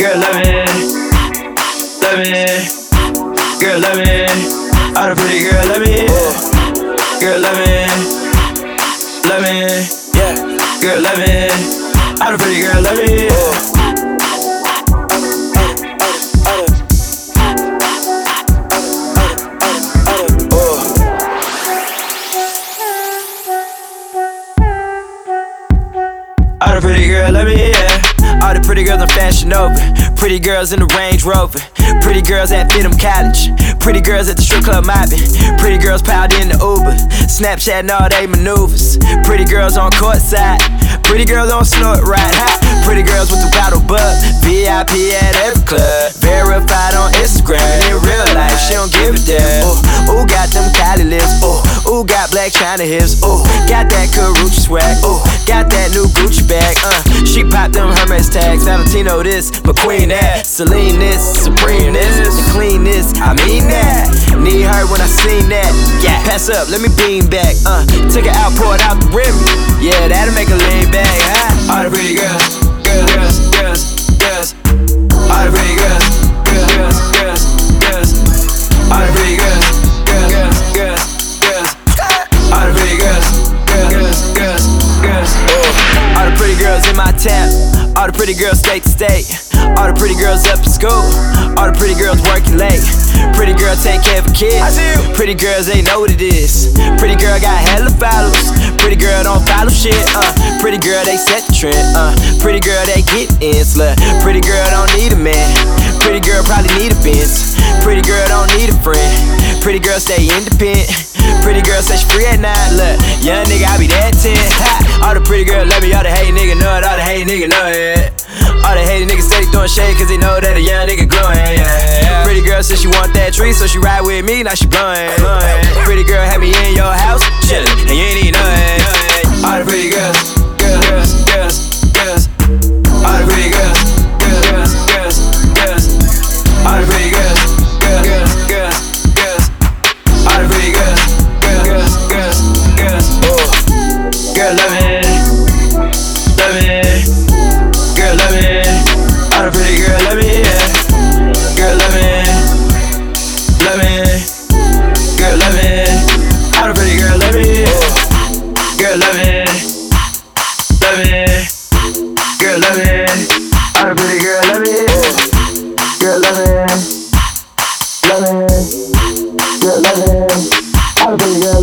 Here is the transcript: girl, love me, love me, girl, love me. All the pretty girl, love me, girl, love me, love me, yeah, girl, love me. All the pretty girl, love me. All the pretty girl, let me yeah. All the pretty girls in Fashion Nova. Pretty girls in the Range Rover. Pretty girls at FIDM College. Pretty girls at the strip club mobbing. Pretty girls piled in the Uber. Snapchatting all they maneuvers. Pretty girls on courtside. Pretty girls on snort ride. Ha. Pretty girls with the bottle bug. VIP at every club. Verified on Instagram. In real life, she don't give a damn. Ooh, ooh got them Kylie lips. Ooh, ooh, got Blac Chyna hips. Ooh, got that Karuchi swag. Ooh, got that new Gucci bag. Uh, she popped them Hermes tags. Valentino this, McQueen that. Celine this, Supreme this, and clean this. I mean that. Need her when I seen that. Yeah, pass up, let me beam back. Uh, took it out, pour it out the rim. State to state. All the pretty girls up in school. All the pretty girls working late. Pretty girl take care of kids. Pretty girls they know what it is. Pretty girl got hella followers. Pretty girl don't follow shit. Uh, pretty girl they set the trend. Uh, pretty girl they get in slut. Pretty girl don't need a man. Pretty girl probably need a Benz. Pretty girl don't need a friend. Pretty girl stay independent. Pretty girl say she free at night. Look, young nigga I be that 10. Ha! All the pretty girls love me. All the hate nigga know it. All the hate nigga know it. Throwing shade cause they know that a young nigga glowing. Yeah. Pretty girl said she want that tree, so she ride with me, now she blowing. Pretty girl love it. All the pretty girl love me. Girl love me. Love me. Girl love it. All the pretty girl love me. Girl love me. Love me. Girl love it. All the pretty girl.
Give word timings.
girl, 0.00 0.16
love 0.18 0.34
me, 0.36 0.64
love 2.00 2.18
me, 2.20 2.32
girl, 3.60 3.80
love 3.80 3.98
me. 3.98 4.24
All 4.96 5.08
the 5.10 5.14
pretty 5.14 5.44
girl, 5.44 5.60
love 5.68 5.82
me, 5.84 6.08
girl, 7.20 7.38
love 7.38 7.58
me, 7.60 7.84
love 9.28 9.42
me, 9.44 9.54
yeah, 10.16 10.34
girl, 10.80 11.00
love 11.02 11.18
me. 11.18 11.52
All 12.22 12.32
the 12.32 12.38
pretty 12.38 12.60
girl, 12.62 12.80
love 12.80 12.96
me. 12.96 13.28
All 26.62 26.74
the 26.74 26.80
pretty 26.80 27.06
girl, 27.06 27.32
let 27.32 27.46
me 27.46 27.70
yeah. 27.70 28.09
All 28.42 28.54
the 28.54 28.60
pretty 28.64 28.84
girls 28.84 29.02
in 29.02 29.08
Fashion 29.08 29.48
Nova. 29.50 29.76
Pretty 30.16 30.38
girls 30.38 30.72
in 30.72 30.80
the 30.80 30.88
Range 30.96 31.24
Rover. 31.24 31.60
Pretty 32.00 32.22
girls 32.22 32.52
at 32.52 32.70
FIDM 32.70 32.96
College. 32.96 33.52
Pretty 33.80 34.00
girls 34.00 34.28
at 34.28 34.36
the 34.36 34.42
strip 34.42 34.64
club 34.64 34.84
mobbing. 34.84 35.20
Pretty 35.60 35.76
girls 35.76 36.00
piled 36.00 36.32
in 36.40 36.48
the 36.48 36.58
Uber. 36.60 36.96
Snapchatting 37.28 37.92
all 37.92 38.08
they 38.08 38.26
maneuvers. 38.26 38.96
Pretty 39.24 39.44
girls 39.44 39.76
on 39.76 39.90
courtside. 39.92 40.60
Pretty 41.04 41.24
girls 41.24 41.50
on 41.50 41.64
snort 41.64 42.04
ride. 42.06 42.34
Ha. 42.36 42.80
Pretty 42.84 43.02
girls 43.02 43.30
with 43.30 43.42
the 43.42 43.50
bottle 43.56 43.82
bug. 43.84 44.14
VIP 44.44 45.12
at 45.16 45.34
every 45.44 45.64
club. 45.66 46.12
Verified 46.22 46.94
on 46.96 47.12
Instagram. 47.20 47.60
In 47.88 47.98
real 48.04 48.28
life, 48.32 48.56
she 48.64 48.76
don't 48.76 48.92
give 48.92 49.16
a 49.16 49.20
damn. 49.26 49.66
Ooh, 49.66 50.20
ooh 50.20 50.24
got 50.28 50.48
them 50.54 50.64
Kylie 50.76 51.08
lips. 51.08 51.42
Ooh, 51.42 51.60
ooh, 51.90 52.04
got 52.06 52.30
Blac 52.30 52.54
Chyna 52.54 52.86
hips. 52.86 53.20
Ooh, 53.26 53.42
got 53.66 53.90
that 53.90 54.08
Karuchi 54.14 54.60
swag. 54.68 54.96
Ooh, 55.04 55.18
got 55.50 55.66
that 55.70 55.90
new 55.90 56.06
Gucci 56.14 56.46
bag. 56.46 56.76
Uh, 56.84 57.02
she 57.30 57.44
popped 57.44 57.74
them 57.74 57.94
Hermes 57.94 58.28
tags. 58.28 58.64
Valentino 58.64 59.22
this, 59.22 59.50
McQueen 59.62 60.08
that. 60.08 60.46
Celine 60.46 60.98
this, 60.98 61.22
Supreme 61.44 61.92
this, 61.92 62.18
and 62.18 62.50
clean 62.50 62.82
this. 62.82 63.14
I 63.20 63.34
mean 63.46 63.68
that. 63.70 64.10
Need 64.42 64.66
her 64.66 64.84
when 64.90 65.00
I 65.00 65.06
seen 65.06 65.48
that. 65.50 65.70
Yeah, 66.02 66.18
pass 66.26 66.50
up, 66.50 66.68
let 66.68 66.82
me 66.82 66.88
beam 66.98 67.30
back. 67.30 67.54
Uh, 67.64 67.86
took 68.10 68.26
it 68.26 68.34
out, 68.34 68.50
pour 68.58 68.74
it 68.74 68.82
out 68.82 68.98
the 68.98 69.10
rim. 69.14 69.69
State 88.70 88.86
to 88.86 88.90
state. 88.94 89.26
All 89.74 89.90
the 89.90 89.96
pretty 89.98 90.14
girls 90.14 90.46
up 90.46 90.62
in 90.62 90.70
school. 90.70 91.02
All 91.58 91.66
the 91.66 91.74
pretty 91.74 91.98
girls 91.98 92.22
working 92.30 92.54
late. 92.54 92.78
Pretty 93.34 93.50
girl 93.58 93.74
take 93.82 93.98
care 94.06 94.22
of 94.22 94.30
kids. 94.30 94.78
Pretty 95.18 95.34
girls 95.34 95.66
they 95.66 95.82
know 95.82 95.98
what 95.98 96.14
it 96.14 96.22
is. 96.22 96.70
Pretty 97.02 97.18
girl 97.18 97.34
got 97.42 97.58
hella 97.58 97.90
followers. 97.98 98.54
Pretty 98.78 98.94
girl 98.94 99.26
don't 99.26 99.42
follow 99.42 99.74
shit. 99.74 99.98
Uh, 100.14 100.22
pretty 100.62 100.78
girl 100.78 101.02
they 101.02 101.18
set 101.18 101.42
the 101.50 101.54
trend. 101.54 101.82
Uh, 101.98 102.14
pretty 102.38 102.62
girl 102.62 102.78
they 102.86 103.02
get 103.10 103.26
in 103.42 103.58
slut. 103.66 103.98
Pretty 104.22 104.38
girl 104.38 104.62
don't 104.70 104.90
need 104.94 105.10
a 105.10 105.18
man. 105.18 105.50
Pretty 105.98 106.22
girl 106.22 106.38
probably 106.46 106.70
need 106.78 106.94
a 106.94 106.98
Benz. 107.02 107.58
Pretty 107.82 108.06
girl 108.06 108.22
don't 108.30 108.54
need 108.54 108.70
a 108.70 108.76
friend. 108.86 109.10
Pretty 109.66 109.82
girl 109.82 109.98
stay 109.98 110.30
independent. 110.30 110.86
Pretty 111.42 111.58
girl 111.66 111.82
say 111.82 111.98
she 111.98 112.06
free 112.06 112.26
at 112.30 112.38
night. 112.38 112.70
Look, 112.78 113.02
young 113.18 113.42
nigga 113.50 113.66
I 113.66 113.82
be 113.82 113.90
that 113.90 114.14
10. 114.14 114.30
Ha! 114.62 115.10
All 115.10 115.14
the 115.18 115.22
pretty 115.26 115.42
girls 115.42 115.66
love 115.66 115.82
me. 115.82 115.90
All 115.90 116.06
the 116.06 116.12
hate 116.14 116.30
nigga 116.30 116.54
know 116.54 116.70
it. 116.78 116.86
All 116.86 116.94
the 116.94 117.02
hate 117.02 117.26
nigga 117.26 117.50
know 117.50 117.66
it. 117.66 118.19
Throwing 119.60 119.92
shade 119.92 119.96
cause 119.98 120.08
they 120.08 120.16
know 120.16 120.40
that 120.40 120.56
a 120.56 120.60
young 120.60 120.88
nigga 120.88 121.04
glowing. 121.04 121.36
Yeah. 121.36 122.24
Pretty 122.24 122.40
girl 122.40 122.62
said 122.62 122.78
she 122.78 122.88
want 122.88 123.12
that 123.12 123.34
tree, 123.34 123.52
so 123.52 123.66
she 123.66 123.78
ride 123.78 124.00
with 124.00 124.24
me, 124.24 124.42
now 124.42 124.54
she 124.54 124.66
blowing. 124.66 125.12
Pretty 125.84 126.04
girl 155.30 155.38
love 155.38 155.54
it. 155.54 155.88
All 156.58 156.66
the 156.66 156.74
pretty 156.74 156.98
girl 156.98 157.18
love 157.18 157.34
me. 157.34 157.64
Girl 158.78 158.98
love 158.98 159.14
me. 159.14 159.46
Love 160.82 160.98
me. 160.98 161.46
Girl 162.40 162.58
love 162.58 162.78
it. 162.82 163.10
All 163.78 163.86
the 163.86 163.94
pretty 163.94 164.18
girl 164.24 164.42
love 164.50 164.62
me. 164.66 164.74
Girl 166.00 166.18
love 166.20 166.38
me. 166.38 166.50
Love 168.08 168.26
me. 168.34 168.46
Girl 169.60 169.78
love 169.82 170.02
it. 170.02 170.30
All 171.00 171.12
the 171.12 171.22
pretty 171.22 171.40
girl. 171.40 171.59